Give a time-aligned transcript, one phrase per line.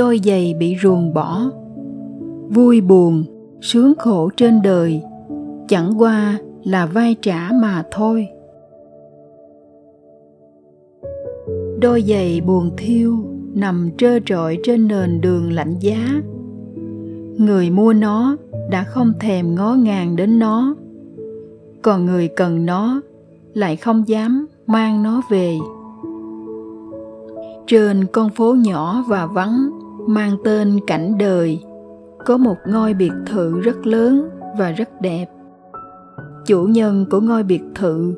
[0.00, 1.50] Đôi giày bị ruồng bỏ.
[2.48, 3.24] Vui buồn,
[3.60, 5.02] sướng khổ trên đời
[5.68, 8.28] Chẳng qua là vai trả mà thôi.
[11.80, 13.16] Đôi giày buồn thiêu
[13.54, 16.22] nằm trơ trọi trên nền đường lạnh giá.
[17.36, 18.36] Người mua nó
[18.70, 20.74] đã không thèm ngó ngàng đến nó.
[21.82, 23.00] Còn người cần nó
[23.54, 25.56] lại không dám mang nó về.
[27.66, 29.70] Trên con phố nhỏ và vắng
[30.08, 31.62] mang tên cảnh đời.
[32.26, 35.26] Có một ngôi biệt thự rất lớn và rất đẹp.
[36.46, 38.14] Chủ nhân của ngôi biệt thự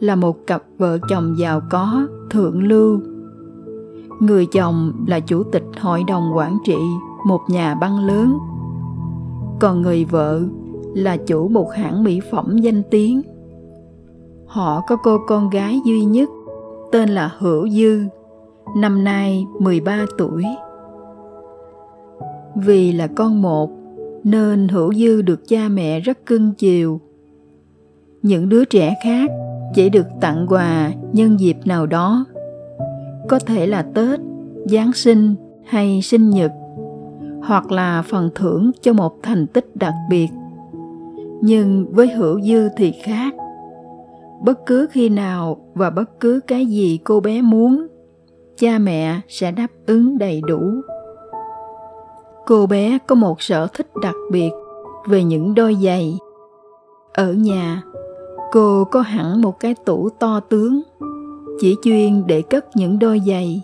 [0.00, 3.00] là một cặp vợ chồng giàu có thượng lưu.
[4.20, 6.78] Người chồng là chủ tịch hội đồng quản trị
[7.26, 8.38] một nhà băng lớn.
[9.60, 10.40] Còn người vợ
[10.94, 13.22] là chủ một hãng mỹ phẩm danh tiếng.
[14.46, 16.28] Họ có cô con gái duy nhất
[16.92, 18.00] tên là Hữu Dư,
[18.76, 20.44] năm nay 13 tuổi.
[22.56, 23.70] Vì là con một,
[24.24, 27.00] nên Hữu Dư được cha mẹ rất cưng chiều.
[28.22, 29.30] Những đứa trẻ khác
[29.74, 32.24] chỉ được tặng quà nhân dịp nào đó,
[33.28, 34.20] có thể là tết,
[34.64, 36.52] giáng sinh hay sinh nhật,
[37.42, 40.28] hoặc là phần thưởng cho một thành tích đặc biệt.
[41.40, 43.34] Nhưng với hữu dư thì khác.
[44.44, 47.86] Bất cứ khi nào và bất cứ cái gì cô bé muốn,
[48.58, 50.60] cha mẹ sẽ đáp ứng đầy đủ
[52.46, 54.50] cô bé có một sở thích đặc biệt
[55.06, 56.18] về những đôi giày.
[57.12, 57.82] Ở nhà,
[58.52, 60.82] cô có hẳn một cái tủ to tướng,
[61.60, 63.62] chỉ chuyên để cất những đôi giày.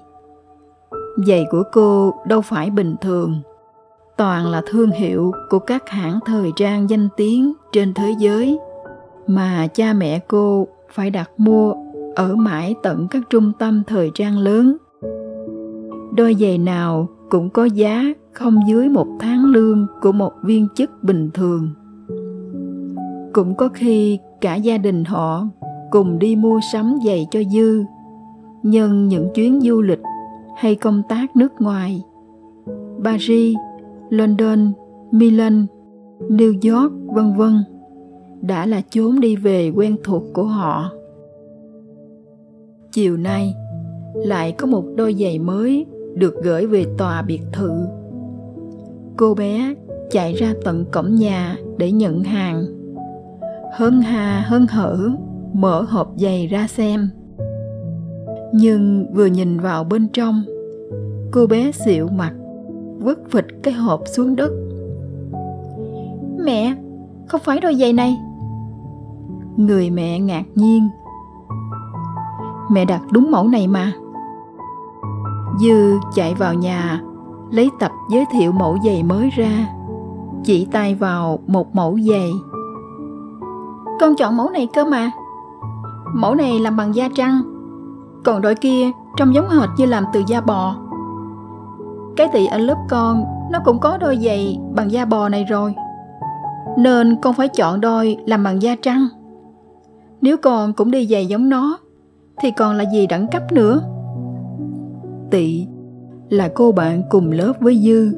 [1.27, 3.41] Giày của cô đâu phải bình thường,
[4.17, 8.59] toàn là thương hiệu của các hãng thời trang danh tiếng trên thế giới
[9.27, 11.75] mà cha mẹ cô phải đặt mua
[12.17, 14.77] ở mãi tận các trung tâm thời trang lớn.
[16.17, 18.05] Đôi giày nào cũng có giá
[18.39, 21.69] không dưới một tháng lương của một viên chức bình thường.
[23.33, 25.49] Cũng có khi cả gia đình họ
[25.91, 27.85] cùng đi mua sắm giày cho dư.
[28.63, 30.01] Nhân những chuyến du lịch
[30.57, 32.03] hay công tác nước ngoài.
[33.05, 33.57] Paris,
[34.11, 34.73] london,
[35.11, 35.67] milan,
[36.21, 37.55] new york, vân vân,
[38.41, 40.91] đã là chốn đi về quen thuộc của họ.
[42.93, 43.55] Chiều nay,
[44.15, 47.98] lại có một đôi giày mới được gửi về tòa biệt thự
[49.19, 49.75] cô bé
[50.11, 52.65] chạy ra tận cổng nhà để nhận hàng.
[53.77, 55.11] Hân hà, hân hở,
[55.53, 57.11] mở hộp giày ra xem.
[58.53, 60.43] Nhưng vừa nhìn vào bên trong,
[61.33, 62.33] cô bé xịu mặt
[62.99, 64.51] vứt phịch cái hộp xuống đất.
[66.45, 66.75] Mẹ,
[67.29, 68.19] không phải đôi giày này.
[69.57, 70.89] Người mẹ ngạc nhiên.
[72.71, 73.93] Mẹ đặt đúng mẫu này mà.
[75.61, 77.03] Dư chạy vào nhà
[77.51, 79.69] lấy tập giới thiệu mẫu giày mới ra.
[80.45, 82.33] Chỉ tay vào một mẫu giày.
[84.01, 85.11] Con chọn mẫu này cơ mà.
[86.15, 87.41] Mẫu này làm bằng da trăng,
[88.25, 90.77] còn đôi kia trông giống hệt như làm từ da bò.
[92.17, 95.75] Cái tị ở lớp con, nó cũng có đôi giày bằng da bò này rồi.
[96.79, 99.09] Nên con phải chọn đôi làm bằng da trăng.
[100.21, 101.79] Nếu con cũng đi giày giống nó,
[102.41, 103.81] thì còn là gì đẳng cấp nữa?
[105.31, 105.67] Tị
[106.29, 108.13] là cô bạn cùng lớp với dư.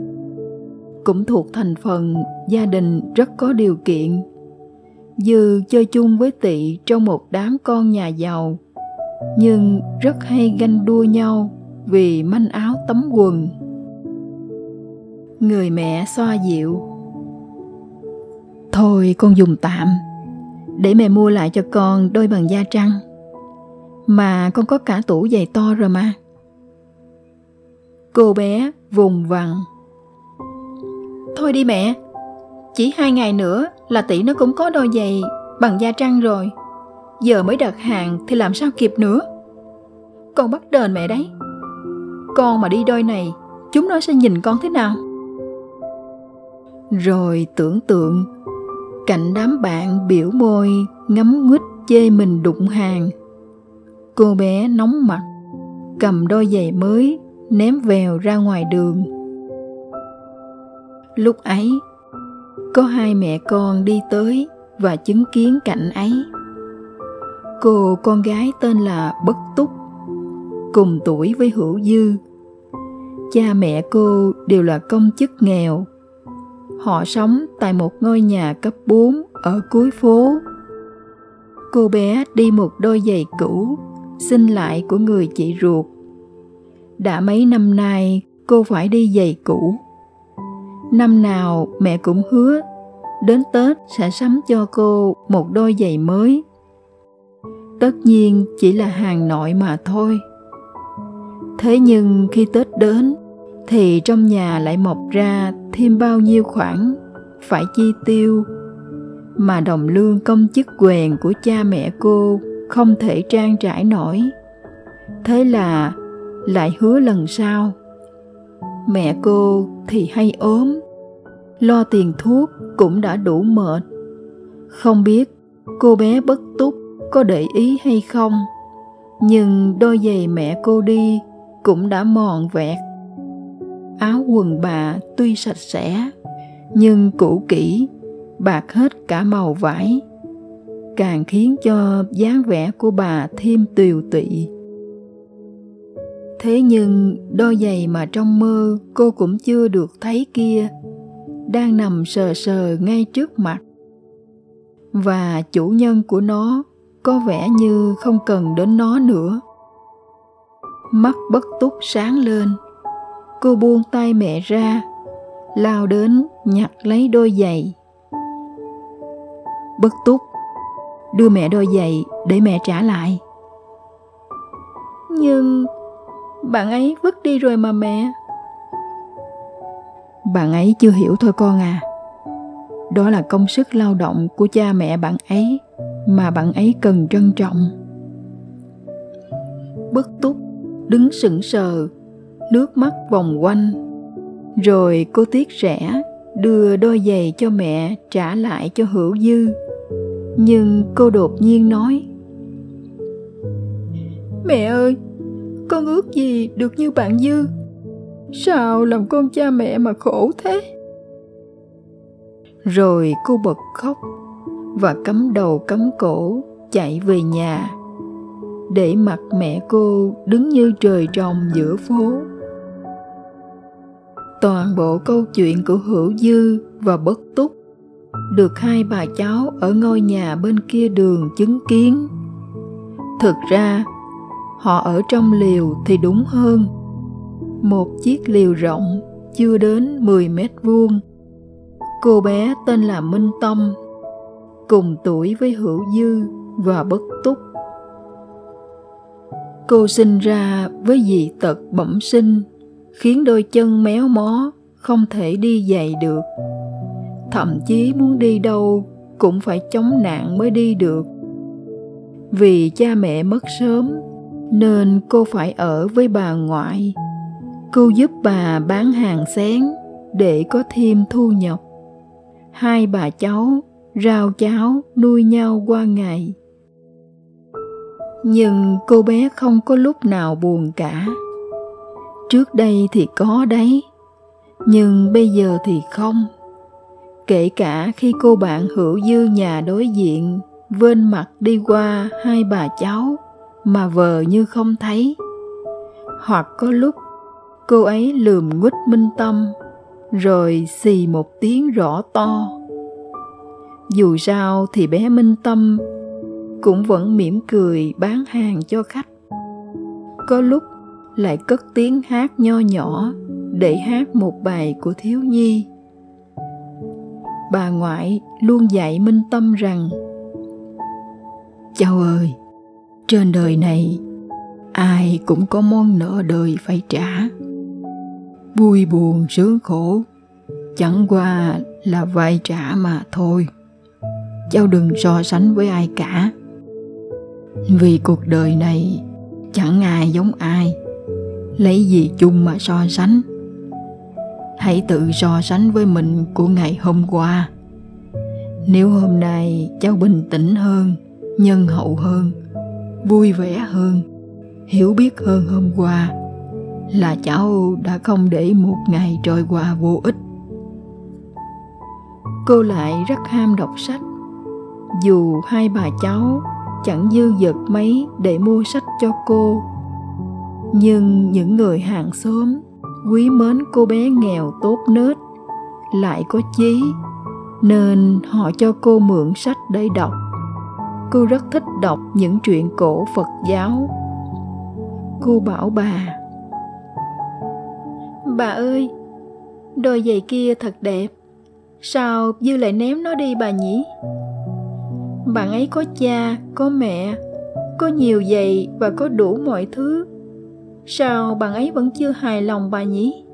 [1.04, 2.15] Cũng thuộc thành phần
[2.48, 4.22] gia đình rất có điều kiện.
[5.16, 8.59] Dư chơi chung với tị trong một đám con nhà giàu,
[9.38, 11.50] nhưng rất hay ganh đua nhau
[11.87, 13.49] vì manh áo tấm quần.
[15.40, 16.81] Người mẹ xoa dịu.
[18.73, 19.88] Thôi con dùng tạm,
[20.79, 22.90] để mẹ mua lại cho con đôi bằng da trăng
[24.06, 26.12] mà con có cả tủ giày to rồi mà
[28.12, 29.55] cô bé vùng vằng.
[31.37, 31.95] Thôi đi mẹ,
[32.75, 35.23] chỉ hai ngày nữa là tỷ nó cũng có đôi giày
[35.61, 36.51] bằng da trăng rồi.
[37.23, 39.21] Giờ mới đặt hàng thì làm sao kịp nữa.
[40.37, 41.31] Con bắt đền mẹ đấy.
[42.37, 43.33] Con mà đi đôi này,
[43.73, 44.95] chúng nó sẽ nhìn con thế nào?
[46.91, 48.25] Rồi tưởng tượng
[49.07, 50.69] cạnh đám bạn biểu môi
[51.09, 53.11] ngắm nguýt chê mình đụng hàng.
[54.15, 55.23] Cô bé nóng mặt,
[56.01, 57.19] cầm đôi giày mới
[57.50, 59.05] ném vèo ra ngoài đường.
[61.17, 61.70] Lúc ấy,
[62.75, 64.49] có hai mẹ con đi tới
[64.79, 66.12] và chứng kiến cảnh ấy.
[67.61, 69.70] Cô con gái tên là bất túc,
[70.73, 72.12] cùng tuổi với hữu dư.
[73.32, 75.87] Cha mẹ cô đều là công chức nghèo.
[76.81, 80.32] Họ sống tại một ngôi nhà cấp 4 ở cuối phố.
[81.73, 83.79] Cô bé đi một đôi giày cũ
[84.19, 85.87] xin lại của người chị ruột
[87.02, 89.75] đã mấy năm nay, cô phải đi giày cũ.
[90.93, 92.61] Năm nào mẹ cũng hứa,
[93.26, 96.44] đến tết sẽ sắm cho cô một đôi giày mới.
[97.81, 100.19] Tất nhiên chỉ là hàng nội mà thôi.
[101.58, 103.14] Thế nhưng khi tết đến,
[103.69, 106.94] thì trong nhà lại mọc ra thêm bao nhiêu khoản
[107.43, 108.44] phải chi tiêu
[109.37, 114.23] mà đồng lương công chức quèn của cha mẹ cô không thể trang trải nổi.
[115.25, 115.93] Thế là
[116.46, 117.72] lại hứa lần sau.
[118.88, 120.81] Mẹ cô thì hay ốm,
[121.60, 123.82] lo tiền thuốc cũng đã đủ mệt.
[124.69, 125.37] Không biết
[125.78, 126.75] cô bé bất túc
[127.10, 128.32] có để ý hay không,
[129.20, 131.20] nhưng đôi giày mẹ cô đi
[131.62, 132.78] cũng đã mòn vẹt.
[133.98, 136.10] Áo quần bà tuy sạch sẽ,
[136.75, 137.88] nhưng cũ kỹ,
[138.38, 140.00] bạc hết cả màu vải.
[140.96, 144.48] Càng khiến cho dáng vẻ của bà thêm tiều tụy
[146.42, 150.69] thế nhưng đôi giày mà trong mơ, cô cũng chưa được thấy kia.
[151.48, 153.58] Đang nằm sờ sờ ngay trước mặt.
[154.92, 156.62] Và chủ nhân của nó
[157.02, 159.40] có vẻ như không cần đến nó nữa.
[160.90, 162.48] Mắt bất túc sáng lên.
[163.40, 164.82] Cô buông tay mẹ ra,
[165.56, 167.75] lao đến nhặt lấy đôi giày.
[169.82, 170.20] Bất túc,
[171.16, 173.19] đưa mẹ đôi giày để mẹ trả lại.
[175.10, 175.66] Nhưng
[176.42, 178.12] bạn ấy vứt đi rồi mà mẹ.
[180.34, 181.81] Bạn ấy chưa hiểu thôi con à.
[182.92, 185.60] Đó là công sức lao động của cha mẹ bạn ấy
[186.06, 187.69] mà bạn ấy cần trân trọng.
[189.92, 190.37] Bất túc,
[190.88, 191.88] đứng sững sờ,
[192.52, 193.72] nước mắt vòng quanh.
[194.62, 196.02] Rồi cô tiếc rẻ
[196.37, 199.48] đưa đôi giày cho mẹ trả lại cho hữu dư.
[200.37, 202.02] Nhưng cô đột nhiên nói,
[204.44, 204.96] mẹ ơi
[205.70, 207.44] con ước gì được như bạn dư?
[208.32, 210.61] Sao làm con cha mẹ mà khổ thế?
[212.64, 213.99] Rồi cô bật khóc
[214.75, 217.70] và cắm đầu cắm cổ chạy về nhà,
[218.75, 222.12] để mặt mẹ cô đứng như trời trồng giữa phố.
[224.40, 227.52] Toàn bộ câu chuyện của hữu dư và bất túc
[228.37, 232.08] được hai bà cháu ở ngôi nhà bên kia đường chứng kiến.
[233.20, 233.84] Thực ra
[234.61, 236.67] họ ở trong liều thì đúng hơn.
[237.62, 239.01] Một chiếc liều rộng
[239.35, 241.01] chưa đến 10 mét vuông.
[242.03, 243.75] Cô bé tên là minh tâm,
[244.69, 246.23] cùng tuổi với hữu dư
[246.57, 247.39] và bất túc.
[249.69, 252.43] Cô sinh ra với dị tật bẩm sinh,
[252.93, 256.21] khiến đôi chân méo mó, không thể đi giày được.
[257.31, 258.85] Thậm chí muốn đi đâu
[259.19, 261.07] cũng phải chống nạn mới đi được.
[262.31, 263.91] Vì cha mẹ mất sớm
[264.50, 266.94] nên cô phải ở với bà ngoại
[267.73, 269.75] cô giúp bà bán hàng sáng
[270.12, 271.61] để có thêm thu nhập.
[272.52, 273.61] Hai bà cháu
[274.04, 276.35] rau cháo nuôi nhau qua ngày.
[278.25, 281.07] Nhưng cô bé không có lúc nào buồn cả.
[282.30, 283.83] Trước đây thì có đấy,
[284.66, 286.26] nhưng bây giờ thì không.
[287.26, 290.40] Kể cả khi cô bạn hữu dư nhà đối diện,
[290.71, 293.16] vên mặt đi qua hai bà cháu
[293.64, 295.17] mà vờ như không thấy.
[296.21, 296.95] Hoặc có lúc,
[297.69, 299.47] cô ấy lườm nguýt minh tâm,
[300.12, 302.49] rồi xì một tiếng rõ to.
[303.95, 305.79] Dù sao thì bé minh tâm
[306.62, 309.07] cũng vẫn mỉm cười bán hàng cho khách.
[310.29, 310.62] Có lúc
[311.17, 313.12] lại cất tiếng hát nho nhỏ
[313.52, 315.67] để hát một bài của thiếu nhi.
[317.52, 319.88] Bà ngoại luôn dạy minh tâm rằng
[321.75, 322.35] cháu ơi
[323.11, 323.99] trên đời này,
[324.73, 327.29] ai cũng có món nợ đời phải trả.
[328.55, 330.02] Vui buồn sướng khổ,
[330.76, 333.47] chẳng qua là vay trả mà thôi.
[334.50, 336.31] Cháu đừng so sánh với ai cả.
[337.69, 339.02] Vì cuộc đời này,
[339.52, 340.75] chẳng ai giống ai.
[341.57, 343.21] Lấy gì chung mà so sánh?
[344.59, 347.49] Hãy tự so sánh với mình của ngày hôm qua.
[348.67, 350.95] Nếu hôm nay cháu bình tĩnh hơn,
[351.38, 352.33] nhân hậu hơn
[353.09, 354.02] vui vẻ hơn.
[354.69, 356.11] Hiểu biết hơn hôm qua
[356.92, 360.16] là cháu đã không để một ngày trôi qua vô ích.
[362.47, 364.00] Cô lại rất ham đọc sách.
[365.02, 366.42] Dù hai bà cháu
[366.85, 369.62] chẳng dư dật mấy để mua sách cho cô,
[370.73, 372.61] nhưng những người hàng xóm,
[373.12, 375.16] quý mến cô bé nghèo tốt nết,
[375.95, 376.83] lại có chí
[377.62, 380.12] nên họ cho cô mượn sách để đọc
[381.11, 383.88] cô rất thích đọc những truyện cổ phật giáo.
[385.21, 386.17] Cô bảo bà
[388.37, 388.90] bà ơi
[389.76, 391.07] đôi giày kia thật đẹp.
[391.81, 393.85] Sao dư lại ném nó đi bà nhỉ?
[395.26, 397.14] Bạn ấy có cha có mẹ
[397.79, 400.07] có nhiều giày và có đủ mọi thứ.
[400.87, 403.25] Sao bạn ấy vẫn chưa hài lòng bà nhỉ?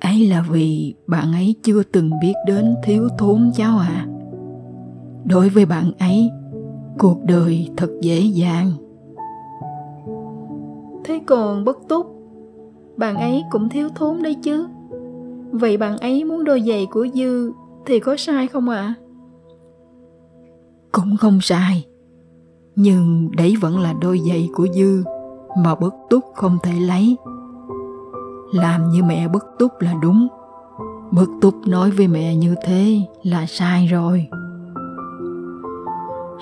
[0.00, 4.06] Ấy là vì bạn ấy chưa từng biết đến thiếu thốn cháu à
[5.24, 6.30] đối với bạn ấy
[6.98, 8.72] cuộc đời thật dễ dàng.
[11.04, 12.06] Thế còn bất túc
[12.96, 14.66] bạn ấy cũng thiếu thốn đấy chứ.
[15.52, 17.52] Vậy bạn ấy muốn đôi giày của dư
[17.86, 18.76] thì có sai không ạ?
[18.76, 18.94] À?
[20.92, 21.86] cũng không sai
[22.76, 25.04] nhưng đấy vẫn là đôi giày của dư
[25.64, 27.16] mà bất túc không thể lấy.
[28.52, 30.28] Làm như mẹ bất túc là đúng.
[31.10, 34.28] Bất túc nói với mẹ như thế là sai rồi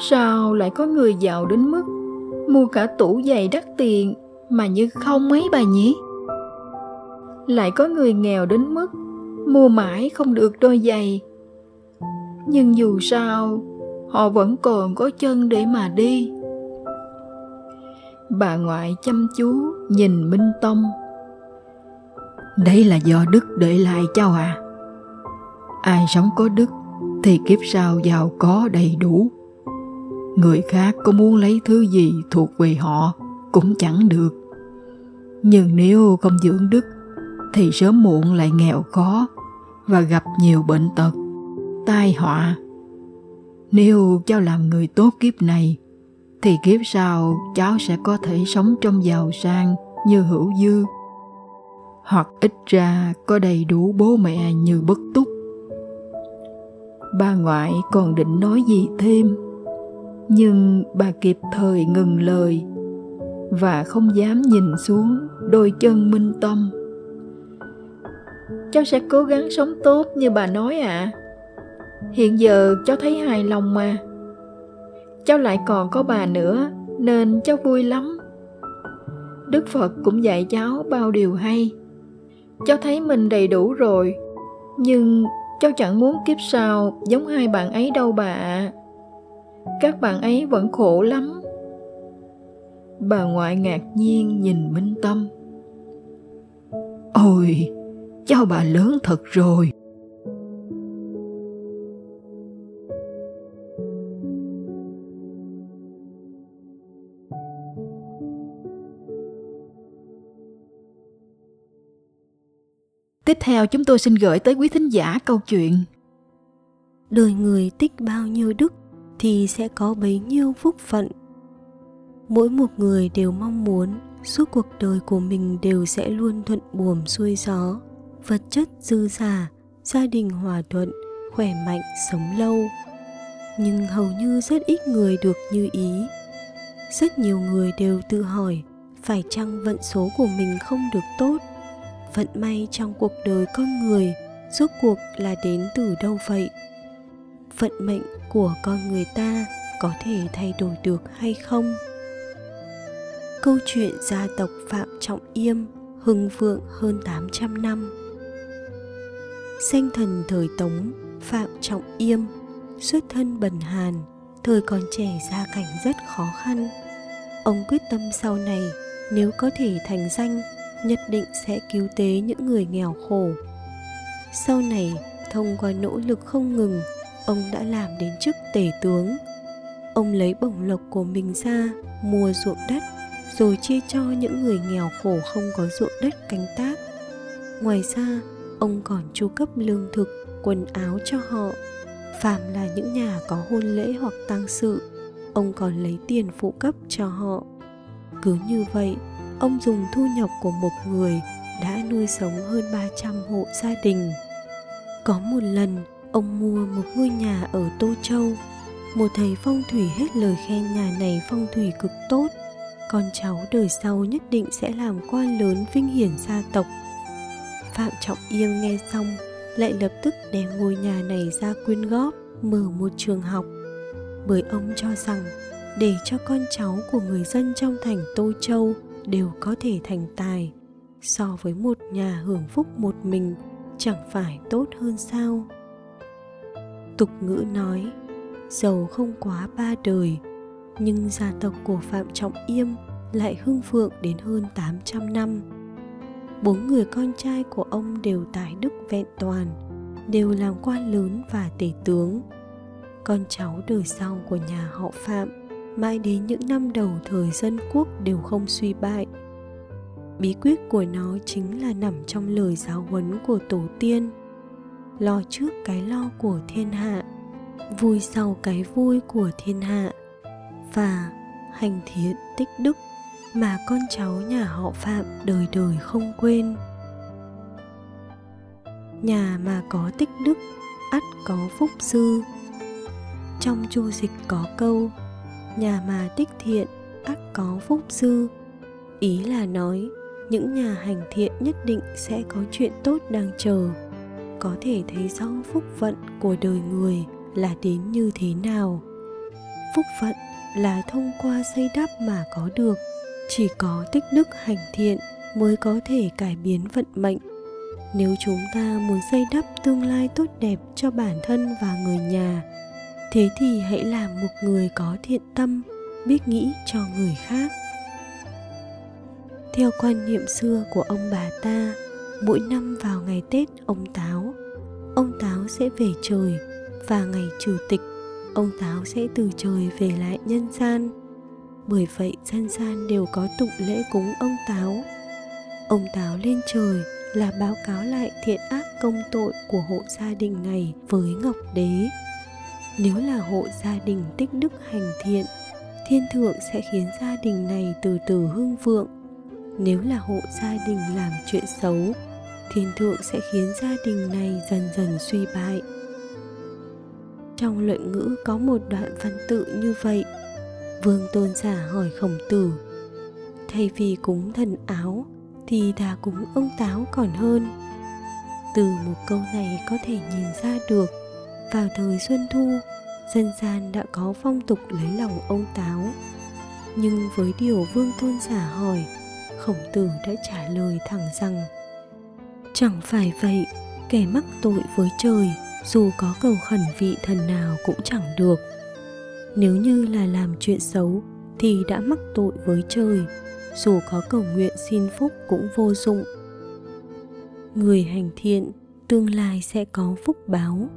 [0.00, 1.82] sao lại có người giàu đến mức
[2.48, 4.14] mua cả tủ giày đắt tiền
[4.50, 5.96] mà như không mấy bà nhỉ?
[7.46, 8.94] Lại có người nghèo đến mức
[9.46, 11.20] mua mãi không được đôi giày.
[12.46, 13.62] Nhưng dù sao,
[14.10, 16.32] họ vẫn còn có chân để mà đi.
[18.30, 19.54] Bà ngoại chăm chú
[19.88, 20.84] nhìn minh tông.
[22.64, 24.58] Đấy là do đức để lại cháu à.
[25.82, 26.70] Ai sống có đức
[27.22, 29.30] thì kiếp sau giàu có đầy đủ
[30.36, 33.12] người khác có muốn lấy thứ gì thuộc về họ
[33.52, 34.30] cũng chẳng được.
[35.42, 36.84] Nhưng nếu không dưỡng đức,
[37.52, 39.26] thì sớm muộn lại nghèo khó
[39.86, 41.10] và gặp nhiều bệnh tật,
[41.86, 42.56] tai họa.
[43.72, 45.76] Nếu cháu làm người tốt kiếp này,
[46.42, 49.74] thì kiếp sau cháu sẽ có thể sống trong giàu sang
[50.06, 50.84] như hữu dư,
[52.04, 55.28] hoặc ít ra có đầy đủ bố mẹ như bất túc.
[57.18, 59.36] Bà ngoại còn định nói gì thêm?
[60.32, 62.64] Nhưng bà kịp thời ngừng lời
[63.50, 66.70] và không dám nhìn xuống đôi chân minh tâm.
[68.72, 70.88] Cháu sẽ cố gắng sống tốt như bà nói ạ.
[70.88, 71.12] À.
[72.12, 73.96] hiện giờ cháu thấy hài lòng mà.
[75.24, 78.18] Cháu lại còn có bà nữa, nên cháu vui lắm.
[79.46, 81.70] Đức phật cũng dạy cháu bao điều hay.
[82.66, 84.14] Cháu thấy mình đầy đủ rồi,
[84.78, 85.24] nhưng
[85.60, 88.72] cháu chẳng muốn kiếp sau giống hai bạn ấy đâu bà ạ
[89.80, 91.42] các bạn ấy vẫn khổ lắm.
[93.00, 95.28] Bà ngoại ngạc nhiên nhìn minh tâm.
[97.14, 97.70] Ôi,
[98.26, 99.70] cháu bà lớn thật rồi.
[113.24, 115.72] Tiếp theo chúng tôi xin gửi tới quý thính giả câu chuyện.
[117.10, 118.72] Đời người tích bao nhiêu đức
[119.20, 121.08] thì sẽ có bấy nhiêu phúc phận.
[122.28, 123.88] Mỗi một người đều mong muốn
[124.24, 127.80] suốt cuộc đời của mình đều sẽ luôn thuận buồm xuôi gió,
[128.26, 129.50] vật chất dư giả,
[129.84, 130.92] gia đình hòa thuận,
[131.32, 132.56] khỏe mạnh, sống lâu.
[133.58, 135.92] Nhưng hầu như rất ít người được như ý.
[136.92, 138.62] Rất nhiều người đều tự hỏi
[139.02, 141.38] phải chăng vận số của mình không được tốt
[142.14, 144.14] vận may trong cuộc đời con người
[144.52, 146.50] rốt cuộc là đến từ đâu vậy
[147.60, 149.46] vận mệnh của con người ta
[149.80, 151.74] có thể thay đổi được hay không?
[153.42, 155.66] Câu chuyện gia tộc Phạm Trọng Yêm
[156.02, 157.92] hưng vượng hơn 800 năm.
[159.72, 162.20] Danh thần thời Tống, Phạm Trọng Yêm,
[162.80, 163.94] xuất thân bần hàn,
[164.44, 166.68] thời còn trẻ gia cảnh rất khó khăn.
[167.44, 168.62] Ông quyết tâm sau này,
[169.12, 170.40] nếu có thể thành danh,
[170.84, 173.30] nhất định sẽ cứu tế những người nghèo khổ.
[174.32, 174.94] Sau này,
[175.30, 176.80] thông qua nỗ lực không ngừng
[177.26, 179.16] ông đã làm đến chức tể tướng.
[179.94, 181.68] Ông lấy bổng lộc của mình ra
[182.02, 182.82] mua ruộng đất
[183.38, 186.78] rồi chia cho những người nghèo khổ không có ruộng đất canh tác.
[187.62, 188.20] Ngoài ra
[188.60, 190.08] ông còn chu cấp lương thực
[190.42, 191.50] quần áo cho họ.
[192.20, 194.82] Phàm là những nhà có hôn lễ hoặc tang sự
[195.34, 197.42] ông còn lấy tiền phụ cấp cho họ.
[198.22, 198.96] Cứ như vậy
[199.40, 201.20] ông dùng thu nhập của một người
[201.62, 204.12] đã nuôi sống hơn 300 hộ gia đình.
[205.04, 205.76] Có một lần,
[206.12, 208.32] ông mua một ngôi nhà ở Tô Châu.
[208.94, 212.26] Một thầy phong thủy hết lời khen nhà này phong thủy cực tốt.
[212.90, 216.66] con cháu đời sau nhất định sẽ làm quan lớn vinh hiển gia tộc
[217.80, 219.06] phạm trọng yêm nghe xong,
[219.56, 223.44] lại lập tức đem ngôi nhà này ra quyên góp, mở một trường học
[224.26, 225.24] bởi ông cho rằng,
[225.78, 228.72] để cho con cháu của người dân trong thành tô châu
[229.06, 230.52] đều có thể thành tài,
[231.02, 233.34] so với một nhà hưởng phúc một mình,
[233.78, 235.46] chẳng phải tốt hơn sao
[237.00, 237.92] tục ngữ nói
[238.48, 240.18] giàu không quá ba đời
[240.78, 242.66] nhưng gia tộc của Phạm Trọng Yêm
[243.12, 245.40] lại hưng phượng đến hơn 800 năm.
[246.42, 249.46] Bốn người con trai của ông đều tài đức vẹn toàn,
[250.08, 252.20] đều làm quan lớn và tể tướng.
[253.04, 255.28] Con cháu đời sau của nhà họ Phạm
[255.76, 259.06] mãi đến những năm đầu thời dân quốc đều không suy bại.
[260.18, 264.10] Bí quyết của nó chính là nằm trong lời giáo huấn của tổ tiên.
[265.00, 267.02] Lo trước cái lo của thiên hạ,
[267.80, 269.90] vui sau cái vui của thiên hạ
[270.74, 271.10] và
[271.52, 272.76] hành thiện tích đức
[273.34, 276.56] mà con cháu nhà họ Phạm đời đời không quên.
[279.02, 280.38] Nhà mà có tích đức,
[280.90, 282.20] ắt có phúc dư.
[283.40, 284.90] Trong chu dịch có câu,
[285.56, 286.66] nhà mà tích thiện,
[287.04, 288.28] ắt có phúc dư.
[288.98, 289.88] Ý là nói,
[290.30, 293.70] những nhà hành thiện nhất định sẽ có chuyện tốt đang chờ.
[294.40, 297.04] Có thể thấy rõ phúc vận của đời người
[297.34, 298.82] là đến như thế nào.
[299.76, 300.12] Phúc phận
[300.56, 302.78] là thông qua xây đắp mà có được,
[303.28, 304.98] chỉ có tích đức hành thiện
[305.36, 307.18] mới có thể cải biến vận mệnh
[307.94, 311.98] nếu chúng ta muốn xây đắp tương lai tốt đẹp cho bản thân và người
[311.98, 312.42] nhà,
[313.12, 315.62] thế thì hãy làm một người có thiện tâm,
[316.06, 317.52] biết nghĩ cho người khác
[319.54, 321.74] theo quan niệm xưa của ông bà ta
[322.26, 324.34] mỗi năm vào ngày tết, ông táo
[324.94, 326.38] ông táo sẽ về trời
[326.88, 327.80] và ngày chủ tịch,
[328.34, 330.90] ông táo sẽ từ trời về lại nhân gian.
[331.66, 334.74] Bởi vậy, dân gian đều có tục lễ cúng ông táo.
[335.68, 336.82] Ông táo lên trời
[337.14, 341.36] là báo cáo lại thiện ác công tội của hộ gia đình này với ngọc
[341.54, 341.88] đế.
[342.78, 345.26] Nếu là hộ gia đình tích đức hành thiện,
[345.88, 348.88] thiên thượng sẽ khiến gia đình này từ từ hưng vượng.
[349.58, 351.76] Nếu là hộ gia đình làm chuyện xấu
[352.52, 355.62] thiên thượng sẽ khiến gia đình này dần dần suy bại.
[357.36, 360.04] Trong luận ngữ có một đoạn văn tự như vậy,
[360.84, 362.52] vương tôn giả hỏi khổng tử,
[363.48, 365.06] thay vì cúng thần áo
[365.46, 367.48] thì thà cúng ông táo còn hơn?
[368.54, 370.90] Từ một câu này có thể nhìn ra được,
[371.52, 372.58] vào thời xuân thu,
[373.14, 375.88] dân gian đã có phong tục lấy lòng ông táo.
[376.76, 378.84] Nhưng với điều vương tôn giả hỏi,
[379.38, 381.42] khổng tử đã trả lời thẳng rằng
[382.52, 383.46] chẳng phải vậy,
[383.88, 385.30] kẻ mắc tội với trời,
[385.64, 388.40] dù có cầu khẩn vị thần nào cũng chẳng được.
[389.36, 391.02] Nếu như là làm chuyện xấu,
[391.38, 393.00] thì đã mắc tội với trời,
[393.54, 396.04] dù có cầu nguyện xin phúc cũng vô dụng.
[397.54, 398.52] Người hành thiện,
[398.88, 400.68] tương lai sẽ có phúc báo.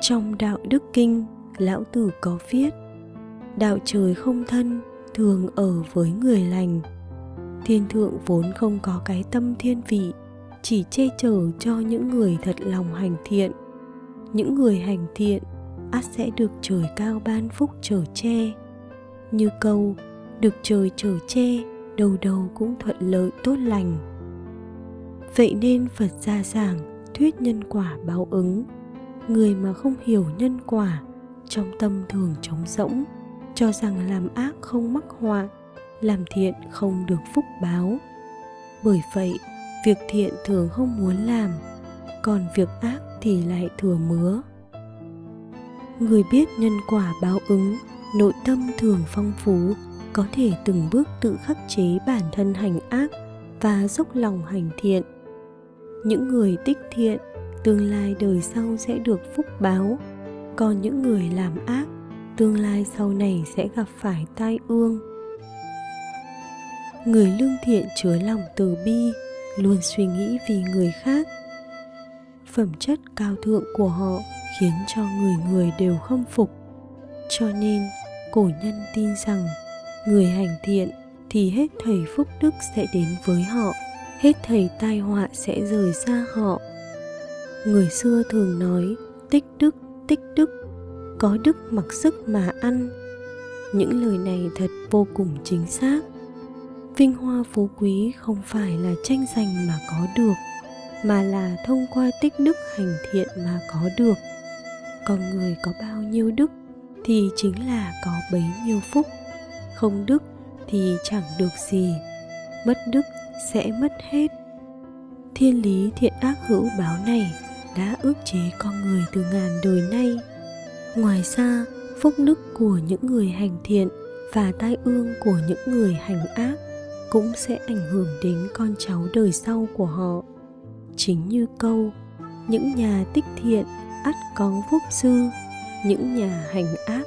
[0.00, 1.24] Trong đạo đức kinh,
[1.56, 2.70] lão tử có viết,
[3.56, 4.80] đạo trời không thân,
[5.14, 6.80] thường ở với người lành.
[7.64, 10.12] Thiên thượng vốn không có cái tâm thiên vị
[10.62, 13.52] chỉ che chở cho những người thật lòng hành thiện.
[14.32, 15.42] Những người hành thiện,
[15.90, 18.52] ắt sẽ được trời cao ban phúc trở che.
[19.32, 19.94] Như câu,
[20.40, 21.58] được trời trở che,
[21.96, 23.98] đầu đầu cũng thuận lợi tốt lành.
[25.36, 28.64] Vậy nên phật gia giảng thuyết nhân quả báo ứng.
[29.28, 31.02] Người mà không hiểu nhân quả,
[31.48, 33.04] trong tâm thường trống rỗng,
[33.54, 35.48] cho rằng làm ác không mắc họa,
[36.00, 37.96] làm thiện không được phúc báo.
[38.84, 39.32] Bởi vậy
[39.86, 41.50] việc thiện thường không muốn làm,
[42.22, 44.42] còn việc ác thì lại thừa mứa.
[45.98, 47.76] Người biết nhân quả báo ứng,
[48.16, 49.72] nội tâm thường phong phú,
[50.12, 53.10] có thể từng bước tự khắc chế bản thân hành ác
[53.60, 55.02] và dốc lòng hành thiện.
[56.04, 57.18] Những người tích thiện,
[57.64, 59.98] tương lai đời sau sẽ được phúc báo.
[60.56, 61.86] Còn những người làm ác,
[62.36, 64.98] tương lai sau này sẽ gặp phải tai ương.
[67.06, 69.12] Người lương thiện chứa lòng từ bi
[69.58, 71.28] luôn suy nghĩ vì người khác.
[72.52, 74.18] Phẩm chất cao thượng của họ
[74.60, 76.50] khiến cho người người đều khâm phục.
[77.28, 77.82] Cho nên,
[78.32, 79.46] cổ nhân tin rằng,
[80.06, 80.90] người hành thiện
[81.30, 83.72] thì hết thầy phúc đức sẽ đến với họ,
[84.18, 86.60] hết thầy tai họa sẽ rời xa họ.
[87.66, 88.96] Người xưa thường nói,
[89.30, 89.74] tích đức
[90.08, 90.50] tích đức,
[91.18, 92.90] có đức mặc sức mà ăn.
[93.74, 96.00] Những lời này thật vô cùng chính xác
[96.98, 100.34] vinh hoa phú quý không phải là tranh giành mà có được,
[101.04, 104.14] mà là thông qua tích đức hành thiện mà có được.
[105.06, 106.50] Con người có bao nhiêu đức
[107.04, 109.06] thì chính là có bấy nhiêu phúc.
[109.74, 110.22] Không đức
[110.68, 111.94] thì chẳng được gì.
[112.66, 113.02] Mất đức
[113.52, 114.28] sẽ mất hết.
[115.34, 117.32] Thiên lý thiện ác hữu báo này
[117.76, 120.16] đã ước chế con người từ ngàn đời nay.
[120.96, 121.64] Ngoài ra,
[122.00, 123.88] phúc đức của những người hành thiện
[124.32, 126.54] và tai ương của những người hành ác
[127.10, 130.22] cũng sẽ ảnh hưởng đến con cháu đời sau của họ.
[130.96, 131.92] Chính như câu,
[132.48, 133.64] những nhà tích thiện,
[134.04, 135.28] ắt có phúc sư
[135.86, 137.06] những nhà hành ác,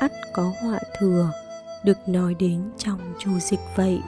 [0.00, 1.30] ắt có họa thừa
[1.84, 4.00] được nói đến trong chu dịch vậy.